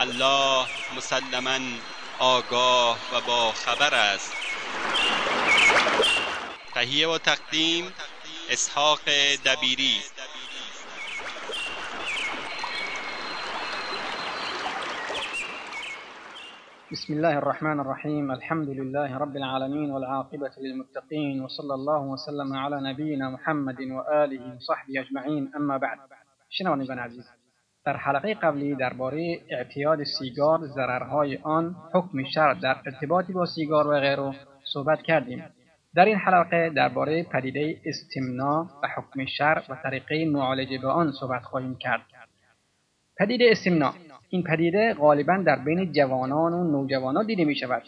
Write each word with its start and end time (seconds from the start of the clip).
الله 0.00 0.66
مسلما 0.96 1.58
آگاه 2.18 2.98
و 3.12 3.20
با 3.26 3.52
خبر 3.52 3.94
است. 3.94 4.32
تهیه 6.74 7.08
و 7.08 7.18
تقدیم 7.18 7.84
اسحاق 8.50 9.00
دبیری. 9.46 9.96
بسم 16.92 17.12
الله 17.12 17.36
الرحمن 17.36 17.80
الرحيم. 17.80 18.30
الحمد 18.30 18.68
لله 18.68 19.18
رب 19.18 19.36
العالمين 19.36 19.90
والعاقبة 19.90 20.50
للمتقين 20.58 21.40
وصلى 21.42 21.74
الله 21.74 22.00
وسلم 22.00 22.56
على 22.56 22.92
نبينا 22.92 23.30
محمد 23.30 23.80
وآله 23.80 24.56
وصحبه 24.56 25.00
أجمعين. 25.00 25.52
أما 25.56 25.78
بعد 25.78 25.98
شنوندگان 26.50 26.98
عزیز 26.98 27.37
در 27.88 27.96
حلقه 27.96 28.34
قبلی 28.34 28.74
درباره 28.74 29.38
اعتیاد 29.50 30.04
سیگار 30.04 30.66
ضررهای 30.66 31.38
آن 31.42 31.76
حکم 31.94 32.24
شرع 32.24 32.54
در 32.54 32.76
ارتباطی 32.86 33.32
با 33.32 33.46
سیگار 33.46 33.86
و 33.86 34.00
غیره 34.00 34.34
صحبت 34.72 35.02
کردیم. 35.02 35.44
در 35.94 36.04
این 36.04 36.16
حلقه 36.16 36.70
درباره 36.76 37.22
پدیده 37.22 37.76
استمنا 37.84 38.70
و 38.82 38.88
حکم 38.96 39.24
شرع 39.24 39.62
و 39.68 39.76
طریقه 39.82 40.24
معالجه 40.24 40.78
به 40.78 40.88
آن 40.88 41.12
صحبت 41.20 41.42
خواهیم 41.42 41.76
کرد. 41.76 42.00
پدیده 43.18 43.44
استمنا 43.50 43.94
این 44.28 44.42
پدیده 44.42 44.94
غالبا 44.94 45.36
در 45.46 45.58
بین 45.64 45.92
جوانان 45.92 46.52
و 46.52 46.70
نوجوانان 46.70 47.26
دیده 47.26 47.44
می 47.44 47.54
شود 47.54 47.82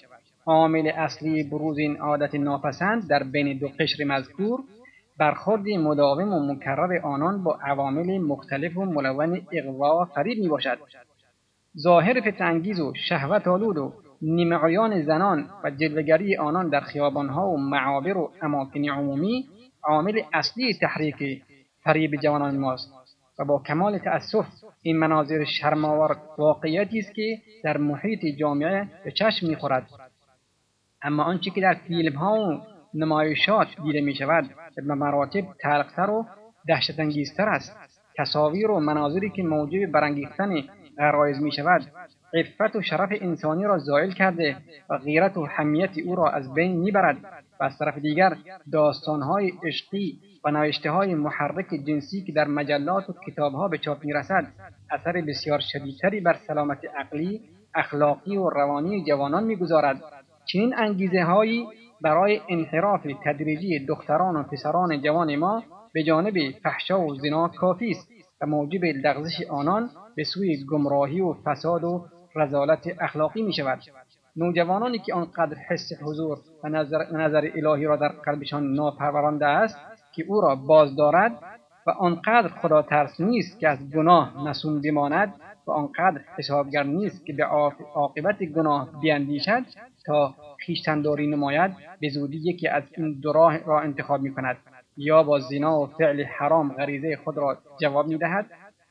عامل 0.46 0.86
اصلی 0.86 1.42
بروز 1.42 1.78
این 1.78 1.96
عادت 1.96 2.34
ناپسند 2.34 3.08
در 3.08 3.22
بین 3.22 3.58
دو 3.58 3.68
قشر 3.78 4.04
مذکور 4.04 4.60
برخورد 5.20 5.68
مداوم 5.68 6.32
و 6.32 6.52
مکرر 6.52 7.00
آنان 7.02 7.42
با 7.42 7.58
عوامل 7.64 8.18
مختلف 8.18 8.76
و 8.76 8.84
ملون 8.84 9.42
اغوا 9.52 10.02
و 10.02 10.04
فریب 10.04 10.38
می 10.38 10.48
باشد 10.48 10.78
ظاهر 11.78 12.20
فتنانگیز 12.20 12.80
و 12.80 12.92
شهوت 13.08 13.48
آلود 13.48 13.78
و 13.78 13.92
نیمعیان 14.22 15.02
زنان 15.02 15.50
و 15.64 15.70
جلوگری 15.70 16.36
آنان 16.36 16.68
در 16.68 16.80
خیابانها 16.80 17.48
و 17.48 17.56
معابر 17.56 18.16
و 18.16 18.32
اماکن 18.42 18.88
عمومی 18.88 19.48
عامل 19.82 20.20
اصلی 20.32 20.74
تحریک 20.74 21.42
فریب 21.84 22.16
جوانان 22.16 22.58
ماست 22.58 22.92
و 23.38 23.44
با 23.44 23.62
کمال 23.68 23.98
تأسف 23.98 24.46
این 24.82 24.98
مناظر 24.98 25.44
شرماور 25.44 26.16
واقعیتی 26.38 26.98
است 26.98 27.14
که 27.14 27.38
در 27.64 27.76
محیط 27.76 28.24
جامعه 28.38 28.88
به 29.04 29.10
چشم 29.10 29.48
می‌خورد. 29.48 29.86
اما 31.02 31.22
آنچه 31.22 31.50
که 31.50 31.60
در 31.60 31.74
فیلم 31.74 32.16
ها 32.16 32.34
و 32.34 32.79
نمایشات 32.94 33.68
دیده 33.82 34.00
می 34.00 34.14
شود 34.14 34.50
به 34.76 34.94
مراتب 34.94 35.44
تلختر 35.60 36.10
و 36.10 36.26
دهشت 36.68 37.00
انگیزتر 37.00 37.48
است. 37.48 37.76
تصاویر 38.16 38.70
و 38.70 38.80
مناظری 38.80 39.30
که 39.30 39.42
موجب 39.42 39.86
برانگیختن 39.86 40.54
غرایز 40.98 41.42
می 41.42 41.52
شود 41.52 41.82
عفت 42.34 42.76
و 42.76 42.82
شرف 42.82 43.08
انسانی 43.20 43.64
را 43.64 43.78
زائل 43.78 44.10
کرده 44.10 44.56
و 44.90 44.98
غیرت 44.98 45.36
و 45.36 45.46
حمیت 45.46 45.98
او 45.98 46.16
را 46.16 46.28
از 46.28 46.54
بین 46.54 46.76
می‌برد 46.76 47.16
و 47.60 47.64
از 47.64 47.78
طرف 47.78 47.98
دیگر 47.98 48.36
داستانهای 48.72 49.52
عشقی 49.64 50.18
و 50.44 50.50
نوشته 50.50 50.90
های 50.90 51.14
محرک 51.14 51.66
جنسی 51.86 52.24
که 52.24 52.32
در 52.32 52.48
مجلات 52.48 53.10
و 53.10 53.14
کتاب 53.26 53.52
ها 53.52 53.68
به 53.68 53.78
چاپ 53.78 54.04
می‌رسد 54.04 54.46
اثر 54.90 55.12
بسیار 55.12 55.60
شدیدتری 55.60 56.20
بر 56.20 56.36
سلامت 56.46 56.78
عقلی 56.96 57.40
اخلاقی 57.74 58.36
و 58.36 58.50
روانی 58.50 59.04
جوانان 59.04 59.44
می‌گذارد. 59.44 60.02
چنین 60.44 60.74
انگیزه 60.78 61.22
هایی 61.22 61.66
برای 62.02 62.40
انحراف 62.48 63.06
تدریجی 63.24 63.86
دختران 63.86 64.36
و 64.36 64.42
پسران 64.42 65.02
جوان 65.02 65.36
ما 65.36 65.62
به 65.92 66.02
جانب 66.02 66.34
فحشا 66.62 67.00
و 67.00 67.14
زنا 67.14 67.48
کافی 67.48 67.90
است 67.90 68.08
و 68.40 68.46
موجب 68.46 68.84
لغزش 68.84 69.42
آنان 69.50 69.90
به 70.16 70.24
سوی 70.24 70.64
گمراهی 70.64 71.20
و 71.20 71.34
فساد 71.44 71.84
و 71.84 72.04
رزالت 72.36 72.96
اخلاقی 73.00 73.42
می 73.42 73.52
شود. 73.52 73.78
نوجوانانی 74.36 74.98
که 74.98 75.14
آنقدر 75.14 75.56
حس 75.68 75.92
حضور 76.02 76.38
و 76.64 76.68
نظر, 76.68 77.12
نظر 77.12 77.50
الهی 77.54 77.84
را 77.84 77.96
در 77.96 78.08
قلبشان 78.08 78.72
ناپرورانده 78.72 79.46
است 79.46 79.76
که 80.12 80.24
او 80.28 80.40
را 80.40 80.54
باز 80.54 80.96
دارد 80.96 81.32
و 81.86 81.90
آنقدر 81.90 82.48
خدا 82.48 82.82
ترس 82.82 83.20
نیست 83.20 83.60
که 83.60 83.68
از 83.68 83.90
گناه 83.90 84.48
نسون 84.48 84.80
بماند 84.80 85.34
و 85.66 85.70
آنقدر 85.70 86.20
حسابگر 86.38 86.82
نیست 86.82 87.26
که 87.26 87.32
به 87.32 87.44
عاقبت 87.94 88.42
گناه 88.42 89.00
بیندیشد 89.00 89.62
تا 90.10 90.34
خیشتنداری 90.58 91.26
نماید 91.26 91.70
به 92.00 92.08
زودی 92.08 92.36
یکی 92.36 92.68
از 92.68 92.82
این 92.96 93.20
دو 93.22 93.32
راه 93.32 93.58
را 93.58 93.80
انتخاب 93.80 94.20
می 94.20 94.34
کند 94.34 94.56
یا 94.96 95.22
با 95.22 95.38
زنا 95.38 95.80
و 95.80 95.86
فعل 95.86 96.24
حرام 96.24 96.72
غریزه 96.72 97.16
خود 97.24 97.36
را 97.36 97.58
جواب 97.80 98.06
می 98.06 98.18
دهد 98.18 98.46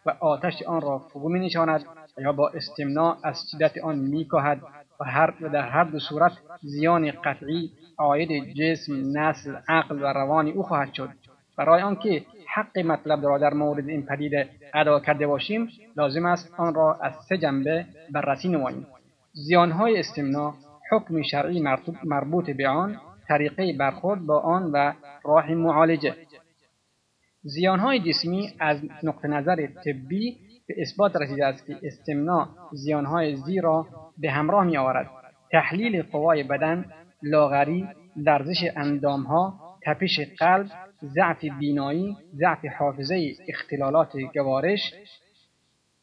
و 0.05 0.09
آتش 0.19 0.63
آن 0.63 0.81
را 0.81 0.99
فرو 0.99 1.29
می 1.29 1.39
نشاند 1.39 1.85
یا 2.17 2.31
با 2.31 2.49
استمناع 2.49 3.17
از 3.23 3.37
شدت 3.51 3.77
آن 3.77 3.97
می 3.97 4.25
کهد 4.25 4.61
و, 4.99 5.03
هر 5.05 5.31
در 5.31 5.69
هر 5.69 5.83
دو 5.83 5.99
صورت 5.99 6.31
زیان 6.61 7.11
قطعی 7.11 7.71
عاید 7.97 8.53
جسم 8.53 9.17
نسل 9.17 9.55
عقل 9.67 9.95
و 10.01 10.05
روان 10.05 10.47
او 10.47 10.63
خواهد 10.63 10.93
شد. 10.93 11.09
برای 11.57 11.81
آنکه 11.81 12.25
حق 12.55 12.79
مطلب 12.79 13.25
را 13.25 13.37
در 13.37 13.53
مورد 13.53 13.89
این 13.89 14.05
پدیده 14.05 14.49
ادا 14.73 14.99
کرده 14.99 15.27
باشیم 15.27 15.69
لازم 15.97 16.25
است 16.25 16.53
آن 16.57 16.73
را 16.73 16.99
از 17.01 17.13
سه 17.29 17.37
جنبه 17.37 17.85
بررسی 18.11 18.49
نماییم. 18.49 18.85
زیانهای 19.33 19.99
استمناع 19.99 20.53
حکم 20.91 21.21
شرعی 21.21 21.61
مربوط 22.03 22.49
به 22.49 22.67
آن 22.67 22.97
طریقه 23.27 23.73
برخورد 23.73 24.25
با 24.25 24.39
آن 24.39 24.71
و 24.71 24.93
راه 25.23 25.53
معالجه. 25.53 26.15
زیانهای 27.43 27.99
جسمی 27.99 28.53
از 28.59 28.77
نقطه 29.03 29.27
نظر 29.27 29.67
طبی 29.67 30.37
به 30.67 30.75
اثبات 30.81 31.15
رسیده 31.15 31.45
است 31.45 31.65
که 31.65 31.75
استمناع 31.83 32.47
زیانهای 32.71 33.35
زی 33.35 33.61
را 33.61 33.87
به 34.17 34.31
همراه 34.31 34.65
می 34.65 34.77
آورد 34.77 35.09
تحلیل 35.51 36.01
قوای 36.01 36.43
بدن 36.43 36.85
لاغری 37.23 37.87
لرزش 38.15 38.63
اندامها 38.75 39.59
تپش 39.85 40.19
قلب 40.39 40.67
ضعف 41.03 41.45
بینایی 41.59 42.17
ضعف 42.35 42.65
حافظه 42.79 43.35
اختلالات 43.47 44.17
گوارش 44.33 44.93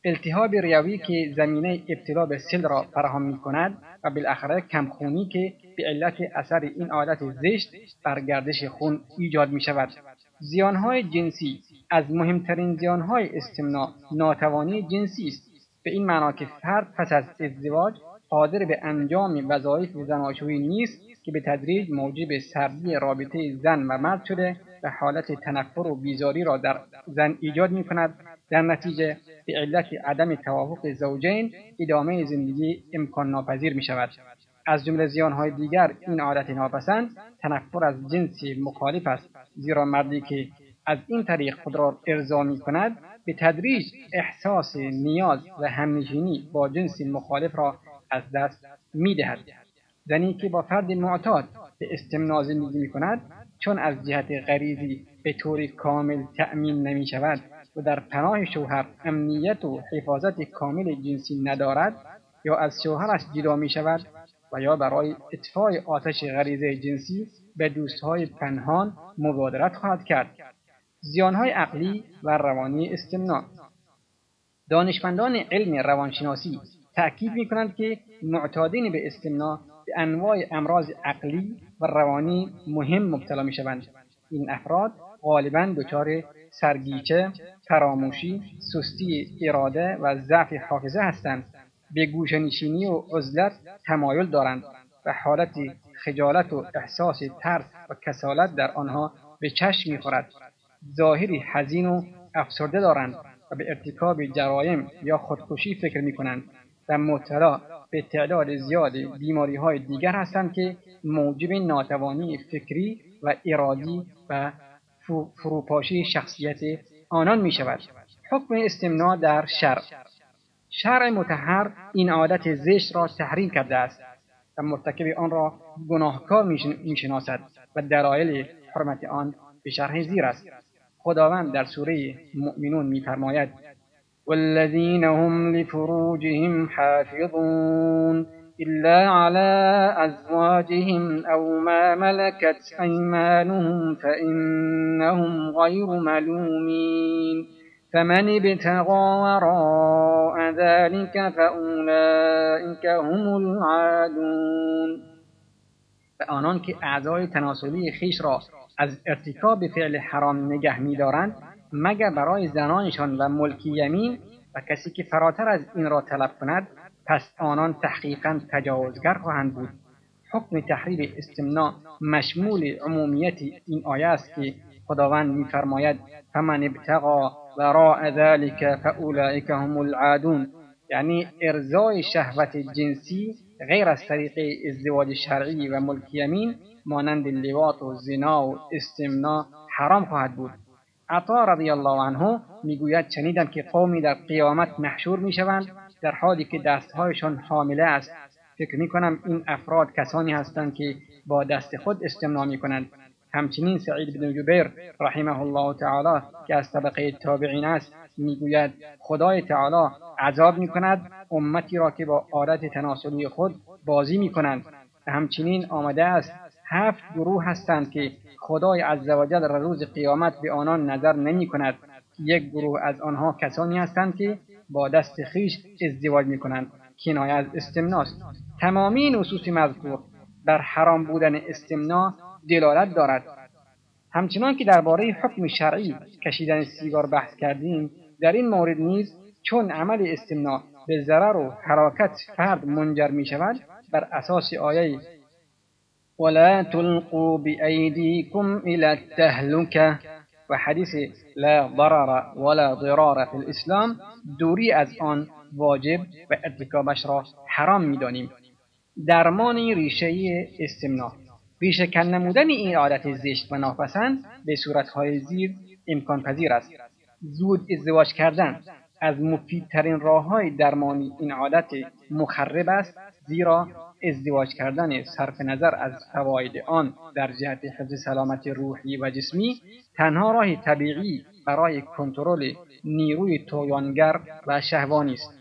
التهاب 0.06 0.54
ریوی 0.54 0.98
که 0.98 1.32
زمینه 1.36 1.82
ابتلا 1.88 2.26
به 2.26 2.38
سل 2.38 2.62
را 2.62 2.82
فراهم 2.82 3.22
می 3.22 3.38
کند 3.38 3.78
و 4.04 4.10
بالاخره 4.10 4.60
کمخونی 4.60 5.28
که 5.28 5.52
به 5.76 5.84
علت 5.86 6.14
اثر 6.34 6.60
این 6.60 6.90
عادت 6.90 7.18
زشت 7.42 7.72
بر 8.04 8.20
گردش 8.20 8.64
خون 8.64 9.00
ایجاد 9.18 9.50
می 9.50 9.60
شود 9.60 9.88
زیانهای 10.38 11.02
جنسی 11.02 11.60
از 11.90 12.04
مهمترین 12.10 12.76
زیانهای 12.76 13.36
استمناع 13.36 13.88
ناتوانی 14.12 14.82
جنسی 14.82 15.28
است. 15.28 15.50
به 15.84 15.90
این 15.90 16.06
معنا 16.06 16.32
که 16.32 16.46
فرد 16.62 16.94
پس 16.98 17.12
از 17.12 17.24
ازدواج 17.40 17.94
قادر 18.28 18.64
به 18.64 18.78
انجام 18.82 19.50
وظایف 19.50 19.90
زناشویی 19.90 20.58
نیست 20.58 21.00
که 21.24 21.32
به 21.32 21.40
تدریج 21.40 21.90
موجب 21.90 22.38
سردی 22.52 22.94
رابطه 22.94 23.56
زن 23.62 23.82
و 23.82 23.98
مرد 23.98 24.24
شده 24.24 24.56
و 24.82 24.90
حالت 25.00 25.32
تنفر 25.32 25.80
و 25.80 25.94
بیزاری 25.94 26.44
را 26.44 26.56
در 26.56 26.80
زن 27.06 27.38
ایجاد 27.40 27.70
می 27.70 27.84
کند 27.84 28.14
در 28.50 28.62
نتیجه 28.62 29.16
به 29.46 29.52
علت 29.56 29.86
عدم 30.04 30.34
توافق 30.34 30.92
زوجین 30.92 31.52
ادامه 31.78 32.24
زندگی 32.24 32.82
امکان 32.92 33.30
ناپذیر 33.30 33.74
می 33.74 33.82
شود 33.82 34.10
از 34.66 34.84
جمله 34.84 35.06
زیانهای 35.06 35.50
دیگر 35.50 35.92
این 36.00 36.20
عادت 36.20 36.50
ناپسند 36.50 37.10
تنفر 37.38 37.84
از 37.84 37.94
جنس 38.12 38.40
مخالف 38.60 39.06
است 39.06 39.28
زیرا 39.56 39.84
مردی 39.84 40.20
که 40.20 40.48
از 40.86 40.98
این 41.06 41.24
طریق 41.24 41.54
خود 41.62 41.76
را 41.76 41.98
ارضا 42.06 42.42
می 42.42 42.58
کند 42.58 42.96
به 43.24 43.34
تدریج 43.38 43.84
احساس 44.12 44.76
نیاز 44.76 45.40
و 45.60 45.68
همنشینی 45.70 46.48
با 46.52 46.68
جنس 46.68 47.00
مخالف 47.00 47.56
را 47.56 47.76
از 48.10 48.22
دست 48.34 48.66
می‌دهد. 48.94 49.38
زنی 50.04 50.34
که 50.34 50.48
با 50.48 50.62
فرد 50.62 50.92
معتاد 50.92 51.44
به 51.78 51.88
استمنا 51.90 52.42
زندگی 52.42 52.78
می 52.78 52.90
کند 52.90 53.20
چون 53.58 53.78
از 53.78 54.06
جهت 54.08 54.26
غریزی 54.46 55.06
به 55.22 55.32
طور 55.32 55.66
کامل 55.66 56.24
تأمین 56.36 56.86
نمی 56.86 57.06
شود 57.06 57.40
و 57.76 57.82
در 57.82 58.00
پناه 58.00 58.44
شوهر 58.44 58.86
امنیت 59.04 59.64
و 59.64 59.80
حفاظت 59.92 60.42
کامل 60.42 60.94
جنسی 60.94 61.42
ندارد 61.44 61.96
یا 62.44 62.56
از 62.56 62.82
شوهرش 62.82 63.20
جدا 63.34 63.56
می 63.56 63.68
شود 63.68 64.00
و 64.52 64.60
یا 64.60 64.76
برای 64.76 65.16
اطفای 65.32 65.78
آتش 65.78 66.24
غریزه 66.24 66.76
جنسی 66.76 67.26
به 67.56 67.68
دوستهای 67.68 68.26
پنهان 68.26 68.92
مبادرت 69.18 69.74
خواهد 69.74 70.04
کرد 70.04 70.30
زیانهای 71.00 71.50
عقلی 71.50 72.04
و 72.22 72.38
روانی 72.38 72.94
استمنا 72.94 73.44
دانشمندان 74.70 75.36
علم 75.36 75.74
روانشناسی 75.74 76.60
تأکید 76.94 77.32
می 77.32 77.48
کنند 77.48 77.74
که 77.74 77.98
معتادین 78.22 78.92
به 78.92 79.06
استمنا 79.06 79.60
به 79.86 79.92
انواع 79.96 80.36
امراض 80.50 80.90
عقلی 81.04 81.56
و 81.80 81.86
روانی 81.86 82.52
مهم 82.66 83.02
مبتلا 83.02 83.42
می 83.42 83.52
شوند. 83.52 83.86
این 84.30 84.50
افراد 84.50 84.92
غالبا 85.22 85.74
دچار 85.76 86.22
سرگیچه، 86.60 87.32
فراموشی، 87.68 88.42
سستی 88.72 89.38
اراده 89.42 89.96
و 89.96 90.20
ضعف 90.20 90.52
حافظه 90.68 91.00
هستند. 91.00 91.44
به 91.94 92.06
گوشنشینی 92.06 92.86
و 92.86 93.02
عزلت 93.12 93.52
تمایل 93.86 94.26
دارند 94.26 94.64
و 95.06 95.14
حالت 95.24 95.54
خجالت 96.04 96.52
و 96.52 96.64
احساس 96.74 97.20
ترس 97.42 97.64
و 97.90 97.94
کسالت 98.06 98.54
در 98.54 98.70
آنها 98.70 99.12
به 99.40 99.50
چشم 99.50 99.92
می‌خورد 99.92 100.32
ظاهری 100.96 101.44
حزین 101.52 101.86
و 101.86 102.02
افسرده 102.34 102.80
دارند 102.80 103.14
و 103.50 103.56
به 103.56 103.64
ارتکاب 103.68 104.26
جرایم 104.26 104.90
یا 105.02 105.18
خودکشی 105.18 105.74
فکر 105.74 106.00
می 106.00 106.12
کنند 106.12 106.44
و 106.88 106.98
مبتلا 106.98 107.60
به 107.90 108.02
تعداد 108.02 108.56
زیاد 108.56 108.92
بیماری 109.18 109.56
های 109.56 109.78
دیگر 109.78 110.12
هستند 110.12 110.52
که 110.52 110.76
موجب 111.04 111.52
ناتوانی 111.52 112.38
فکری 112.38 113.00
و 113.22 113.34
ارادی 113.46 114.06
و 114.28 114.52
فروپاشی 115.42 116.04
شخصیت 116.04 116.58
آنان 117.08 117.40
می 117.40 117.52
شود. 117.52 117.80
حکم 118.30 118.54
استمنا 118.64 119.16
در 119.16 119.46
شرع. 119.60 119.82
شرع 120.70 121.10
متحر 121.10 121.70
این 121.94 122.10
عادت 122.10 122.54
زشت 122.54 122.96
را 122.96 123.08
تحریم 123.18 123.50
کرده 123.50 123.76
است 123.76 124.00
و 124.58 124.62
مرتکب 124.62 125.06
آن 125.18 125.30
را 125.30 125.54
گناهکار 125.88 126.44
می‌شناسد 126.84 127.40
و 127.76 127.82
دلایل 127.82 128.46
حرمت 128.76 129.04
آن 129.04 129.34
به 129.64 129.70
شرح 129.70 130.02
زیر 130.02 130.24
است. 130.24 130.48
خداوند 130.98 131.52
در 131.52 131.64
سوره 131.64 132.14
مؤمنون 132.34 132.86
میفرماید 132.86 133.48
والذین 134.26 135.04
هم 135.04 135.54
لفروجهم 135.54 136.68
حافظون. 136.76 138.26
إلا 138.60 139.10
على 139.10 139.50
أزواجهم 139.98 141.26
أو 141.26 141.58
ما 141.58 141.94
ملكت 141.94 142.62
أيمانهم 142.80 143.94
فإنهم 143.94 145.50
غير 145.50 145.86
ملومين 145.86 147.46
فمن 147.92 148.36
ابتغى 148.36 149.04
وراء 149.24 150.50
ذلك 150.50 151.12
فأولئك 151.36 152.86
هم 152.86 153.36
العادون 153.36 155.02
و 156.20 156.24
آنان 156.28 156.58
که 156.60 156.76
اعضای 156.82 157.26
تناسلی 157.26 157.92
خیش 157.92 158.20
را 158.20 158.40
از 158.78 159.00
ارتکاب 159.06 159.66
فعل 159.74 159.96
حرام 159.96 160.52
نگه 160.52 160.80
می‌دارند 160.80 161.36
مگر 161.72 162.10
برای 162.10 162.48
زنانشان 162.48 163.16
و 163.16 163.28
ملکی 163.28 163.70
یمین؟ 163.70 164.18
و 164.54 164.60
کسی 164.60 164.90
که 164.90 165.02
فراتر 165.02 165.48
از 165.48 165.60
این 165.74 165.90
را 165.90 166.00
طلب 166.00 166.30
کند 166.40 166.68
پس 167.08 167.34
آنان 167.38 167.74
تحقیقا 167.82 168.40
تجاوزگر 168.52 169.14
خواهند 169.14 169.54
بود. 169.54 169.68
حکم 170.32 170.60
تحریر 170.60 171.14
استمنا 171.18 171.74
مشمول 172.00 172.76
عمومیت 172.84 173.38
این 173.66 173.82
آیه 173.84 174.06
است 174.06 174.34
که 174.34 174.54
خداوند 174.86 175.34
میفرماید 175.34 176.00
فمن 176.32 176.62
ابتغا 176.64 177.32
وراء 177.58 178.10
ذلك 178.10 178.76
فاولئک 178.76 179.50
هم 179.50 179.78
العادون. 179.78 180.48
یعنی 180.90 181.26
ارزای 181.42 182.02
شهوت 182.02 182.56
جنسی 182.56 183.34
غیر 183.68 183.88
از 183.88 184.06
طریق 184.08 184.32
ازدواج 184.68 185.14
شرعی 185.14 185.68
و 185.68 185.80
ملک 185.80 186.14
یمین 186.14 186.54
مانند 186.86 187.28
لواط 187.28 187.82
و 187.82 187.94
زنا 187.94 188.46
و 188.46 188.58
استمنا 188.72 189.46
حرام 189.78 190.04
خواهد 190.04 190.36
بود. 190.36 190.50
عطا 191.08 191.44
رضی 191.44 191.70
الله 191.70 192.00
عنه 192.00 192.40
می‌گوید 192.64 193.10
شنیدم 193.10 193.44
که 193.46 193.62
قومی 193.62 194.00
در 194.00 194.14
قیامت 194.14 194.80
محشور 194.80 195.18
می‌شوند 195.18 195.66
در 196.00 196.10
حالی 196.10 196.44
که 196.44 196.58
دستهایشان 196.58 197.36
حامله 197.36 197.82
است 197.82 198.12
فکر 198.58 198.76
می‌کنم 198.76 199.18
این 199.26 199.44
افراد 199.46 199.92
کسانی 199.92 200.32
هستند 200.32 200.74
که 200.74 200.96
با 201.26 201.44
دست 201.44 201.76
خود 201.76 202.04
استمنا 202.04 202.44
می‌کنند. 202.44 202.90
همچنین 203.34 203.78
سعید 203.78 204.20
بن 204.20 204.32
جبیر 204.34 204.70
رحمه 205.00 205.40
الله 205.40 205.74
تعالی 205.74 206.22
که 206.46 206.54
از 206.54 206.72
طبقه 206.72 207.12
تابعین 207.12 207.64
است 207.64 207.92
می‌گوید 208.16 208.72
خدای 208.98 209.42
تعالی 209.42 209.94
عذاب 210.18 210.58
می‌کند 210.58 211.10
امتی 211.30 211.76
را 211.76 211.90
که 211.90 212.04
با 212.06 212.26
عادت 212.32 212.66
تناسلی 212.66 213.28
خود 213.28 213.54
بازی 213.86 214.18
می‌کنند. 214.18 214.64
و 215.06 215.10
همچنین 215.10 215.66
آمده 215.66 216.04
است 216.04 216.32
هفت 216.68 217.02
گروه 217.14 217.44
هستند 217.44 217.90
که 217.90 218.12
خدای 218.38 218.80
عزوجل 218.80 219.42
روز 219.42 219.84
قیامت 219.84 220.40
به 220.42 220.52
آنان 220.52 220.90
نظر 220.90 221.12
نمی 221.12 221.46
کند 221.46 221.74
یک 222.18 222.50
گروه 222.50 222.80
از 222.82 223.00
آنها 223.00 223.36
کسانی 223.40 223.78
هستند 223.78 224.16
که 224.16 224.38
با 224.70 224.88
دست 224.88 225.22
خیش 225.22 225.52
ازدواج 225.86 226.26
می 226.26 226.38
کنند 226.38 226.72
کنایه 227.04 227.32
از 227.32 227.46
استمناست. 227.54 228.22
تمامی 228.60 229.10
نصوص 229.10 229.48
مذکور 229.48 229.98
در 230.46 230.58
حرام 230.58 231.04
بودن 231.04 231.34
استمنا 231.34 232.14
دلالت 232.48 232.94
دارد. 232.94 233.22
همچنان 234.10 234.56
که 234.56 234.64
درباره 234.64 235.16
حکم 235.22 235.46
شرعی 235.46 235.94
کشیدن 236.26 236.64
سیگار 236.64 237.06
بحث 237.06 237.36
کردیم 237.36 237.90
در 238.20 238.32
این 238.32 238.48
مورد 238.48 238.80
نیز 238.80 239.12
چون 239.42 239.70
عمل 239.70 240.06
استمنا 240.06 240.62
به 240.86 241.02
ضرر 241.02 241.36
و 241.36 241.50
حراکت 241.50 242.10
فرد 242.36 242.66
منجر 242.66 243.08
می 243.08 243.26
شود 243.26 243.56
بر 243.92 244.08
اساس 244.12 244.54
آیه 244.54 245.00
ولا 246.18 246.62
تلقوا 246.62 247.38
بأيديكم 247.38 248.56
إلى 248.56 248.86
التهلكة 248.86 249.98
و 250.50 250.56
حدیث 250.56 250.94
لا 251.36 251.68
ضرر 251.76 252.22
ولا 252.36 252.74
ضرار 252.74 253.24
فی 253.24 253.36
الاسلام 253.36 254.00
دوری 254.38 254.72
از 254.72 254.88
آن 255.00 255.28
واجب 255.56 256.00
و 256.30 256.36
ارتکابش 256.44 257.06
را 257.06 257.24
حرام 257.48 257.84
می‌دانیم. 257.84 258.30
درمان 259.06 259.56
ریشه 259.56 260.48
استمنا 260.58 261.12
ریشه 261.60 261.86
کن 261.86 262.00
نمودن 262.00 262.48
این 262.48 262.76
عادت 262.76 263.12
زشت 263.12 263.52
و 263.52 263.58
ناپسند 263.58 264.24
به 264.46 264.56
صورتهای 264.56 265.18
زیر 265.18 265.50
امکان 265.88 266.22
پذیر 266.22 266.52
است. 266.52 266.70
زود 267.20 267.60
ازدواج 267.78 268.12
کردن 268.12 268.60
از 269.00 269.20
مفیدترین 269.20 270.00
راه 270.00 270.24
های 270.24 270.50
درمانی 270.50 271.12
این 271.20 271.32
عادت 271.32 271.66
مخرب 272.10 272.68
است 272.68 272.98
زیرا 273.26 273.68
ازدواج 274.02 274.48
کردن 274.54 275.04
صرف 275.04 275.40
نظر 275.40 275.74
از 275.74 275.92
فواید 276.12 276.52
آن 276.66 276.94
در 277.14 277.32
جهت 277.40 277.60
حفظ 277.64 278.04
سلامت 278.04 278.46
روحی 278.46 278.96
و 278.96 279.10
جسمی 279.10 279.60
تنها 279.94 280.30
راه 280.30 280.56
طبیعی 280.56 281.24
برای 281.46 281.82
کنترل 281.82 282.52
نیروی 282.84 283.38
تویانگر 283.38 284.20
و 284.46 284.60
شهوانی 284.60 285.12
است. 285.12 285.34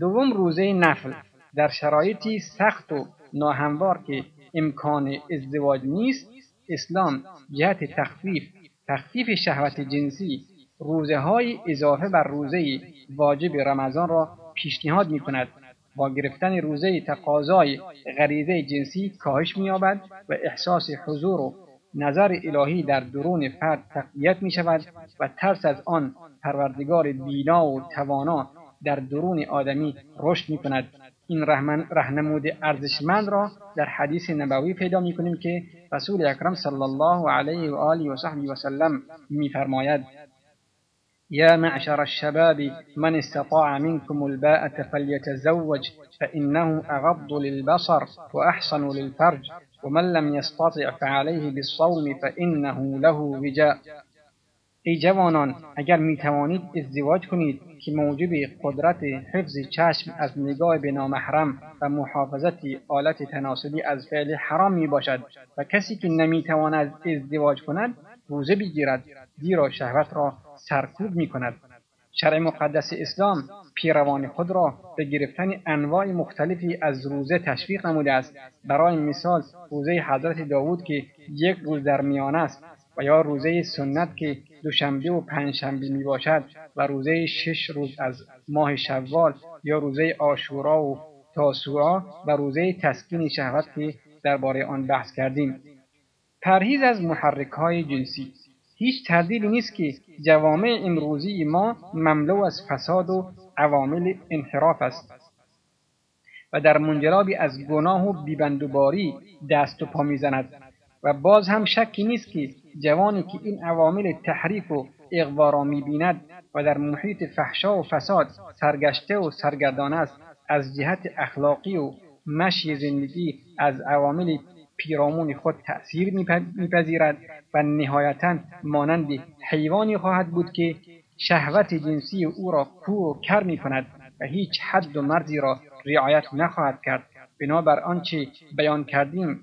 دوم 0.00 0.32
روزه 0.32 0.72
نفل. 0.72 1.12
در 1.56 1.68
شرایطی 1.68 2.38
سخت 2.38 2.92
و 2.92 3.06
ناهموار 3.32 4.00
که 4.06 4.24
امکان 4.54 5.16
ازدواج 5.32 5.80
نیست 5.84 6.30
اسلام 6.68 7.24
جهت 7.50 7.84
تخفیف 7.84 8.42
تخفیف 8.88 9.26
شهوت 9.44 9.80
جنسی 9.80 10.44
روزه 10.78 11.18
های 11.18 11.58
اضافه 11.66 12.08
بر 12.08 12.22
روزه 12.22 12.80
واجب 13.16 13.56
رمضان 13.56 14.08
را 14.08 14.28
پیشنهاد 14.54 15.10
می 15.10 15.20
کند 15.20 15.48
با 15.96 16.10
گرفتن 16.10 16.56
روزه 16.58 17.00
تقاضای 17.00 17.80
غریزه 18.18 18.62
جنسی 18.62 19.12
کاهش 19.20 19.56
مییابد 19.56 20.00
و 20.28 20.36
احساس 20.44 20.90
حضور 21.06 21.40
و 21.40 21.54
نظر 21.94 22.36
الهی 22.44 22.82
در 22.82 23.00
درون 23.00 23.48
فرد 23.48 23.82
تقویت 23.94 24.42
می 24.42 24.50
شود 24.50 24.80
و 25.20 25.28
ترس 25.36 25.64
از 25.64 25.82
آن 25.86 26.14
پروردگار 26.42 27.12
بینا 27.12 27.66
و 27.66 27.82
توانا 27.94 28.50
در 28.84 28.96
درون 28.96 29.44
آدمی 29.44 29.94
رشد 30.18 30.50
می 30.50 30.58
کند 30.58 30.88
این 31.26 31.42
رهنمود 31.90 32.42
ارزشمند 32.62 33.28
را 33.28 33.50
در 33.76 33.84
حدیث 33.84 34.30
نبوی 34.30 34.74
پیدا 34.74 35.00
می 35.00 35.14
کنیم 35.14 35.36
که 35.36 35.62
رسول 35.92 36.26
اکرم 36.26 36.54
صلی 36.54 36.82
الله 36.82 37.30
علیه 37.30 37.70
و 37.70 37.74
آله 37.74 38.10
و 38.10 38.16
صحبی 38.16 38.46
و 38.46 38.54
سلم 38.54 39.02
میفرماید 39.30 40.04
يا 41.34 41.56
معشر 41.56 42.02
الشباب 42.02 42.72
من 42.96 43.16
استطاع 43.16 43.78
منكم 43.78 44.26
الباءة 44.26 44.82
فليتزوج 44.82 45.80
فإنه 46.20 46.82
أغض 46.90 47.32
للبصر 47.32 48.02
وأحصن 48.34 48.88
للفرج 48.88 49.50
ومن 49.82 50.12
لم 50.12 50.34
يستطع 50.34 50.90
فعليه 51.00 51.50
بالصوم 51.50 52.14
فإنه 52.22 53.00
له 53.00 53.20
وجاء. 53.20 53.76
ای 54.84 54.98
جوانان 54.98 55.54
اگر 55.76 55.96
می 55.96 56.16
توانید 56.16 56.62
ازدواج 56.76 57.26
کنید 57.26 57.60
که 57.84 57.92
موجب 57.92 58.30
قدرت 58.62 59.02
حفظ 59.34 59.58
چشم 59.70 60.14
از 60.18 60.38
نگاه 60.38 60.78
به 60.78 60.92
نامحرم 60.92 61.62
و 61.82 61.88
محافظت 61.88 62.58
آلت 62.88 63.22
تناسلی 63.22 63.82
از 63.82 64.06
فعل 64.10 64.34
حرام 64.34 64.72
می 64.72 64.86
باشد 64.86 65.20
و 65.58 65.64
کسی 65.64 65.96
که 65.96 66.08
نمی 66.08 66.42
تواند 66.42 66.94
ازدواج 67.06 67.62
کند 67.62 67.94
روزه 68.28 68.56
بگیرد 68.56 69.04
زیرا 69.38 69.70
شهوت 69.70 70.06
را 70.12 70.34
سرکوب 70.56 71.14
می 71.14 71.28
کند 71.28 71.54
شرع 72.14 72.38
مقدس 72.38 72.92
اسلام 72.92 73.42
پیروان 73.74 74.28
خود 74.28 74.50
را 74.50 74.74
به 74.96 75.04
گرفتن 75.04 75.50
انواع 75.66 76.06
مختلفی 76.06 76.78
از 76.82 77.06
روزه 77.06 77.38
تشویق 77.38 77.86
نموده 77.86 78.12
است. 78.12 78.34
برای 78.64 78.96
مثال 78.96 79.42
روزه 79.70 80.04
حضرت 80.08 80.48
داوود 80.48 80.84
که 80.84 81.02
یک 81.28 81.56
روز 81.58 81.84
در 81.84 82.00
میان 82.00 82.34
است 82.34 82.64
و 82.96 83.02
یا 83.02 83.20
روزه 83.20 83.62
سنت 83.62 84.16
که 84.16 84.38
دوشنبه 84.62 85.10
و 85.10 85.20
پنجشنبه 85.20 85.88
می 85.88 86.04
باشد 86.04 86.44
و 86.76 86.86
روزه 86.86 87.26
شش 87.26 87.70
روز 87.70 88.00
از 88.00 88.26
ماه 88.48 88.76
شوال 88.76 89.34
یا 89.64 89.78
روزه 89.78 90.16
آشورا 90.18 90.82
و 90.82 90.98
تاسوعا 91.34 92.02
و 92.26 92.30
روزه 92.30 92.72
تسکین 92.82 93.28
شهوت 93.28 93.64
که 93.74 93.94
درباره 94.24 94.64
آن 94.64 94.86
بحث 94.86 95.12
کردیم. 95.12 95.60
پرهیز 96.42 96.82
از 96.82 97.02
محرک 97.02 97.50
های 97.50 97.82
جنسی. 97.82 98.32
هیچ 98.84 99.06
تردیدی 99.06 99.48
نیست 99.48 99.74
که 99.74 99.94
جوامع 100.26 100.80
امروزی 100.84 101.44
ما 101.44 101.76
مملو 101.94 102.44
از 102.44 102.62
فساد 102.68 103.10
و 103.10 103.32
عوامل 103.56 104.14
انحراف 104.30 104.82
است. 104.82 105.12
و 106.52 106.60
در 106.60 106.78
منجلابی 106.78 107.34
از 107.34 107.66
گناه 107.70 108.08
و 108.08 108.24
بیبندوباری 108.24 109.14
دست 109.50 109.82
و 109.82 109.86
پا 109.86 110.02
می‌زند. 110.02 110.48
و 111.02 111.12
باز 111.12 111.48
هم 111.48 111.64
شکی 111.64 112.04
نیست 112.04 112.30
که 112.32 112.50
جوانی 112.82 113.22
که 113.22 113.38
این 113.42 113.64
عوامل 113.64 114.12
تحریف 114.24 114.70
و 114.70 114.86
اغوا 115.12 115.50
را 115.50 115.64
می‌بیند 115.64 116.20
و 116.54 116.62
در 116.62 116.78
محیط 116.78 117.24
فحشا 117.36 117.78
و 117.78 117.82
فساد 117.82 118.28
سرگشته 118.60 119.18
و 119.18 119.30
سرگردان 119.30 119.92
است 119.92 120.16
از 120.48 120.76
جهت 120.76 120.98
اخلاقی 121.16 121.76
و 121.76 121.92
مشی 122.26 122.76
زندگی 122.76 123.40
از 123.58 123.80
عوامل 123.80 124.36
پیرامون 124.82 125.34
خود 125.34 125.54
تأثیر 125.66 126.14
میپذیرد 126.54 127.16
و 127.54 127.62
نهایتا 127.62 128.38
مانند 128.62 129.08
حیوانی 129.50 129.96
خواهد 129.96 130.28
بود 130.28 130.52
که 130.52 130.74
شهوت 131.18 131.74
جنسی 131.74 132.24
او 132.24 132.50
را 132.50 132.64
کور 132.64 133.16
و 133.16 133.20
کر 133.20 133.42
می 133.42 133.58
کند 133.58 133.86
و 134.20 134.24
هیچ 134.26 134.60
حد 134.70 134.96
و 134.96 135.02
مرزی 135.02 135.38
را 135.38 135.60
رعایت 135.86 136.24
نخواهد 136.34 136.78
کرد. 136.84 137.02
بنابر 137.40 137.80
آنچه 137.80 138.26
بیان 138.56 138.84
کردیم 138.84 139.40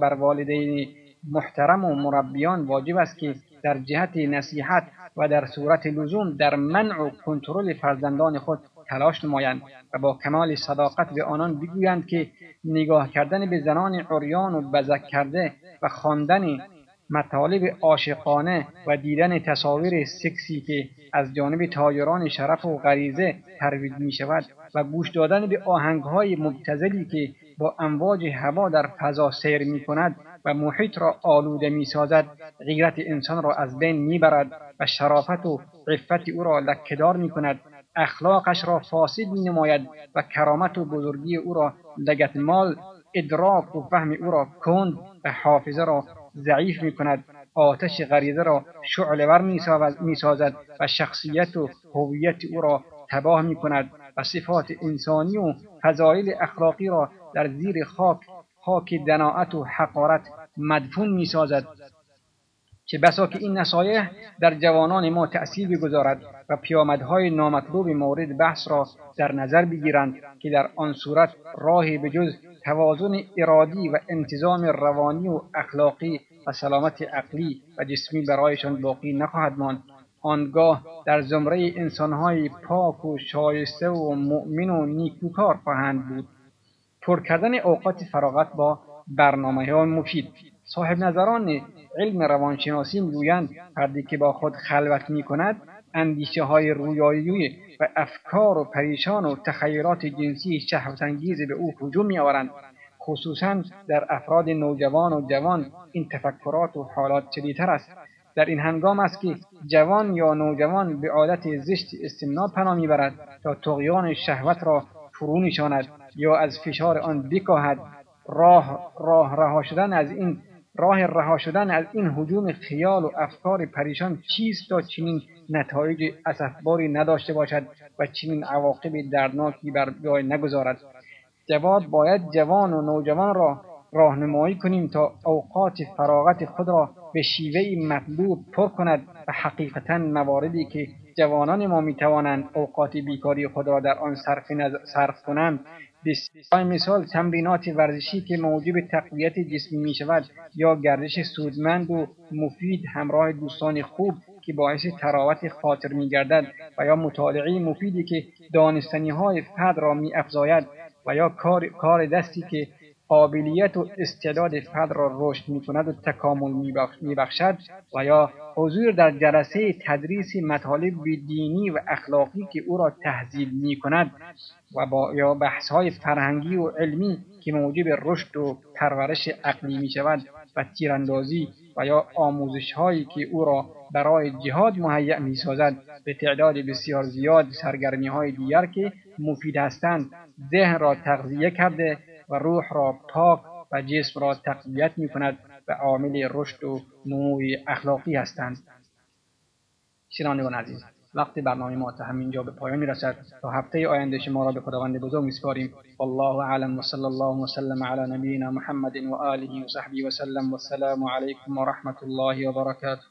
بر 0.00 0.14
والدین 0.14 0.88
محترم 1.30 1.84
و 1.84 1.94
مربیان 1.94 2.66
واجب 2.66 2.96
است 2.96 3.18
که 3.18 3.34
در 3.62 3.78
جهت 3.78 4.16
نصیحت 4.16 4.86
و 5.16 5.28
در 5.28 5.46
صورت 5.46 5.86
لزوم 5.86 6.36
در 6.36 6.54
منع 6.54 7.02
و 7.02 7.10
کنترل 7.10 7.72
فرزندان 7.72 8.38
خود 8.38 8.58
تلاش 8.88 9.24
نمایند 9.24 9.62
و 9.94 9.98
با 9.98 10.18
کمال 10.24 10.54
صداقت 10.54 11.14
به 11.14 11.24
آنان 11.24 11.60
بگویند 11.60 12.06
که 12.06 12.30
نگاه 12.64 13.10
کردن 13.10 13.50
به 13.50 13.60
زنان 13.60 13.94
عریان 13.94 14.54
و 14.54 14.70
بزک 14.70 15.04
کرده 15.04 15.52
و 15.82 15.88
خواندن 15.88 16.58
مطالب 17.10 17.76
عاشقانه 17.80 18.66
و 18.86 18.96
دیدن 18.96 19.38
تصاویر 19.38 20.04
سکسی 20.04 20.60
که 20.60 20.88
از 21.12 21.34
جانب 21.34 21.66
تاجران 21.66 22.28
شرف 22.28 22.64
و 22.64 22.78
غریزه 22.78 23.34
ترویج 23.60 23.92
می 23.98 24.12
شود 24.12 24.44
و 24.74 24.84
گوش 24.84 25.10
دادن 25.10 25.46
به 25.46 25.62
آهنگهای 25.62 26.36
مبتزلی 26.36 27.04
که 27.04 27.34
با 27.58 27.76
امواج 27.78 28.26
هوا 28.26 28.68
در 28.68 28.86
فضا 29.00 29.30
سیر 29.30 29.64
می 29.72 29.84
کند 29.84 30.16
و 30.44 30.54
محیط 30.54 30.98
را 30.98 31.16
آلوده 31.22 31.68
می 31.68 31.84
سازد 31.84 32.24
غیرت 32.58 32.94
انسان 32.96 33.42
را 33.42 33.54
از 33.54 33.78
بین 33.78 33.96
می 33.96 34.18
برد 34.18 34.52
و 34.80 34.86
شرافت 34.86 35.46
و 35.46 35.60
عفت 35.88 36.28
او 36.34 36.44
را 36.44 36.58
لکهدار 36.58 37.16
می 37.16 37.30
کند 37.30 37.60
اخلاقش 37.96 38.64
را 38.64 38.78
فاسد 38.78 39.28
می 39.32 39.40
نماید 39.40 39.88
و 40.14 40.22
کرامت 40.22 40.78
و 40.78 40.84
بزرگی 40.84 41.36
او 41.36 41.54
را 41.54 41.74
لگتمال 41.98 42.76
ادراک 43.14 43.76
و 43.76 43.82
فهم 43.82 44.12
او 44.12 44.30
را 44.30 44.48
کند 44.60 44.94
و 45.24 45.32
حافظه 45.42 45.84
را 45.84 46.04
ضعیف 46.36 46.82
می 46.82 46.92
کند 46.92 47.24
آتش 47.54 48.00
غریزه 48.10 48.42
را 48.42 48.64
شعلور 48.82 49.40
می 50.00 50.14
سازد 50.14 50.56
و 50.80 50.86
شخصیت 50.86 51.56
و 51.56 51.68
هویت 51.94 52.44
او 52.52 52.60
را 52.60 52.84
تباه 53.10 53.42
می 53.42 53.56
کند 53.56 53.90
و 54.16 54.22
صفات 54.22 54.66
انسانی 54.82 55.36
و 55.36 55.54
فضایل 55.82 56.34
اخلاقی 56.40 56.88
را 56.88 57.10
در 57.34 57.48
زیر 57.48 57.84
خاک 57.84 58.18
خاک 58.60 58.94
دناعت 59.06 59.54
و 59.54 59.64
حقارت 59.64 60.22
مدفون 60.56 61.12
می 61.12 61.26
سازد 61.26 61.66
چه 62.84 62.98
بسا 62.98 63.26
که 63.26 63.38
این 63.38 63.58
نصایح 63.58 64.10
در 64.40 64.54
جوانان 64.54 65.08
ما 65.08 65.26
تأثیر 65.26 65.68
بگذارد 65.68 66.22
و 66.48 66.56
پیامدهای 66.56 67.30
نامطلوب 67.30 67.88
مورد 67.88 68.36
بحث 68.36 68.68
را 68.68 68.86
در 69.18 69.32
نظر 69.32 69.64
بگیرند 69.64 70.14
که 70.38 70.50
در 70.50 70.70
آن 70.76 70.92
صورت 70.92 71.34
راهی 71.58 71.98
به 71.98 72.10
جز 72.10 72.32
توازن 72.64 73.14
ارادی 73.36 73.88
و 73.88 73.98
انتظام 74.08 74.64
روانی 74.64 75.28
و 75.28 75.40
اخلاقی 75.54 76.20
و 76.46 76.52
سلامت 76.52 77.02
عقلی 77.02 77.62
و 77.78 77.84
جسمی 77.84 78.24
برایشان 78.24 78.80
باقی 78.80 79.12
نخواهد 79.12 79.58
ماند. 79.58 79.82
آنگاه 80.22 80.82
در 81.06 81.22
زمره 81.22 81.72
انسانهای 81.76 82.48
پاک 82.48 83.04
و 83.04 83.18
شایسته 83.18 83.88
و 83.88 84.14
مؤمن 84.14 84.70
و 84.70 84.86
نیکوکار 84.86 85.56
خواهند 85.64 86.08
بود. 86.08 86.28
پر 87.02 87.22
کردن 87.22 87.54
اوقات 87.54 88.04
فراغت 88.12 88.52
با 88.52 88.78
برنامه 89.08 89.72
های 89.72 89.84
مفید. 89.84 90.28
صاحب 90.64 90.98
نظران 90.98 91.60
علم 91.98 92.22
روانشناسی 92.22 93.00
می‌گویند 93.00 93.50
فردی 93.74 94.02
که 94.02 94.16
با 94.16 94.32
خود 94.32 94.52
خلوت 94.52 95.10
می 95.10 95.22
کند 95.22 95.56
اندیشه 95.94 96.42
های 96.42 96.70
رویایی 96.70 97.56
و 97.80 97.88
افکار 97.96 98.58
و 98.58 98.64
پریشان 98.64 99.24
و 99.24 99.36
تخیلات 99.46 100.06
جنسی 100.06 100.60
شهوتانگیز 100.60 101.48
به 101.48 101.54
او 101.54 101.74
هجوم 101.80 102.06
میآورند. 102.06 102.50
خصوصا 103.00 103.62
در 103.88 104.06
افراد 104.10 104.50
نوجوان 104.50 105.12
و 105.12 105.28
جوان 105.30 105.66
این 105.92 106.08
تفکرات 106.12 106.76
و 106.76 106.82
حالات 106.82 107.24
شدیدتر 107.34 107.70
است. 107.70 107.90
در 108.36 108.44
این 108.44 108.60
هنگام 108.60 109.00
است 109.00 109.20
که 109.20 109.34
جوان 109.66 110.14
یا 110.14 110.34
نوجوان 110.34 111.00
به 111.00 111.10
عادت 111.10 111.58
زشت 111.58 111.86
استمنا 112.04 112.48
پناه 112.48 112.74
می‌برد 112.74 113.12
تا 113.42 113.54
تقیان 113.54 114.14
شهوت 114.14 114.62
را 114.62 114.84
فرو 115.12 115.40
نشاند 115.40 115.88
یا 116.16 116.36
از 116.36 116.58
فشار 116.64 116.98
آن 116.98 117.28
بکاهد. 117.28 117.78
راه 118.28 118.92
راه 119.00 119.36
رها 119.36 119.62
شدن 119.62 119.92
از 119.92 120.10
این 120.10 120.38
راه 120.76 121.06
رها 121.06 121.38
شدن 121.38 121.70
از 121.70 121.84
این 121.92 122.06
حجوم 122.06 122.52
خیال 122.52 123.04
و 123.04 123.10
افکار 123.16 123.66
پریشان 123.66 124.18
چیست 124.36 124.68
تا 124.68 124.80
چنین 124.80 125.22
نتایج 125.50 126.14
اسفباری 126.26 126.88
نداشته 126.88 127.32
باشد 127.32 127.66
و 127.98 128.06
چنین 128.06 128.44
عواقب 128.44 128.92
دردناکی 129.12 129.70
بر 129.70 129.92
جای 130.04 130.22
نگذارد؟ 130.22 130.80
جواب 131.48 131.86
باید 131.86 132.30
جوان 132.34 132.72
و 132.72 132.82
نوجوان 132.82 133.34
را 133.34 133.60
راهنمایی 133.92 134.54
کنیم 134.54 134.88
تا 134.88 135.12
اوقات 135.24 135.76
فراغت 135.96 136.44
خود 136.44 136.68
را 136.68 136.90
به 137.14 137.22
شیوه 137.22 137.86
مطلوب 137.86 138.38
پر 138.52 138.68
کند 138.68 139.02
و 139.28 139.32
حقیقتا 139.32 139.98
مواردی 139.98 140.64
که 140.64 140.86
جوانان 141.16 141.66
ما 141.66 141.80
می‌توانند 141.80 142.44
اوقات 142.54 142.92
بیکاری 142.92 143.48
خود 143.48 143.66
را 143.66 143.80
در 143.80 143.98
آن 143.98 144.14
صرف, 144.14 144.44
صرف 144.94 145.22
کنند 145.22 145.60
بسیار 146.06 146.64
مثال 146.64 147.04
تمرینات 147.04 147.68
ورزشی 147.68 148.20
که 148.20 148.36
موجب 148.36 148.80
تقویت 148.80 149.38
جسمی 149.38 149.78
می 149.78 149.94
شود 149.94 150.24
یا 150.56 150.76
گردش 150.76 151.20
سودمند 151.20 151.90
و 151.90 152.06
مفید 152.32 152.84
همراه 152.94 153.32
دوستان 153.32 153.82
خوب 153.82 154.14
که 154.42 154.52
باعث 154.52 154.86
تراوت 155.00 155.48
خاطر 155.48 155.92
می 155.92 156.08
گردد 156.08 156.46
و 156.78 156.86
یا 156.86 156.96
مطالعه 156.96 157.58
مفیدی 157.58 158.04
که 158.04 158.24
دانستنی 158.52 159.10
های 159.10 159.42
فرد 159.42 159.78
را 159.78 159.94
می 159.94 160.14
افزاید 160.14 160.66
و 161.06 161.14
یا 161.14 161.28
کار, 161.28 161.66
کار 161.66 162.06
دستی 162.06 162.44
که 162.50 162.68
قابلیت 163.08 163.76
و 163.76 163.88
استعداد 163.98 164.60
فرد 164.60 164.92
را 164.92 165.16
رشد 165.20 165.48
می 165.48 165.60
کند 165.60 165.88
و 165.88 165.92
تکامل 165.92 166.52
می 167.00 167.14
بخشد 167.14 167.58
و 167.96 168.04
یا 168.04 168.32
حضور 168.56 168.92
در 168.92 169.10
جلسه 169.10 169.74
تدریس 169.86 170.36
مطالب 170.36 170.94
دینی 171.04 171.70
و 171.70 171.80
اخلاقی 171.88 172.48
که 172.52 172.62
او 172.66 172.76
را 172.76 172.92
تهذیب 173.02 173.48
می 173.52 173.78
کند 173.78 174.10
و 174.74 174.86
با 174.86 175.14
یا 175.14 175.34
بحث 175.34 175.68
های 175.68 175.90
فرهنگی 175.90 176.56
و 176.56 176.68
علمی 176.68 177.18
که 177.40 177.52
موجب 177.52 177.84
رشد 178.02 178.36
و 178.36 178.58
پرورش 178.74 179.28
عقلی 179.44 179.78
می 179.78 179.90
شود 179.90 180.20
و 180.56 180.64
تیراندازی 180.78 181.48
و 181.76 181.86
یا 181.86 182.06
آموزش 182.14 182.72
هایی 182.72 183.04
که 183.04 183.28
او 183.32 183.44
را 183.44 183.66
برای 183.92 184.32
جهاد 184.44 184.78
مهیع 184.78 185.18
می 185.18 185.34
سازد 185.34 185.76
به 186.04 186.14
تعداد 186.14 186.54
بسیار 186.56 187.02
زیاد 187.04 187.50
سرگرمی 187.62 188.06
های 188.06 188.32
دیگر 188.32 188.66
که 188.66 188.92
مفید 189.18 189.56
هستند 189.56 190.10
ذهن 190.50 190.78
را 190.78 190.94
تغذیه 190.94 191.50
کرده 191.50 191.98
و 192.28 192.34
روح 192.34 192.64
را 192.70 192.98
پاک 193.08 193.40
و 193.72 193.82
جسم 193.82 194.20
را 194.20 194.34
تقویت 194.34 194.92
می 194.96 195.08
کند 195.08 195.38
و 195.68 195.72
عامل 195.72 196.28
رشد 196.30 196.64
و 196.64 196.80
نموی 197.06 197.58
اخلاقی 197.66 198.16
هستند. 198.16 198.56
شنوندگان 200.08 200.54
عزیز 200.54 200.93
وقتی 201.14 201.40
برنامه 201.40 201.76
ما 201.76 201.92
تا 201.92 202.04
همینجا 202.04 202.42
به 202.42 202.50
پایان 202.50 202.78
می‌رسد 202.78 203.16
تا 203.42 203.50
هفته 203.50 203.88
آینده 203.88 204.18
شما 204.18 204.44
را 204.44 204.52
به 204.52 204.60
خداوند 204.60 205.00
بزرگ 205.00 205.24
میسپاریم 205.24 205.74
والله 205.98 206.36
اعلم 206.50 206.78
و 206.78 206.82
صلی 206.82 207.04
الله 207.04 207.42
وسلم 207.42 207.84
علی 207.84 208.14
نبینا 208.14 208.50
محمد 208.50 208.96
و 208.96 209.14
آله 209.14 209.64
و 209.64 209.68
صحبه 209.68 210.06
وسلم 210.06 210.50
والسلام 210.50 211.04
علیکم 211.04 211.58
و 211.58 211.64
رحمت 211.64 212.02
الله 212.02 212.48
و 212.48 212.52
برکاته. 212.52 213.04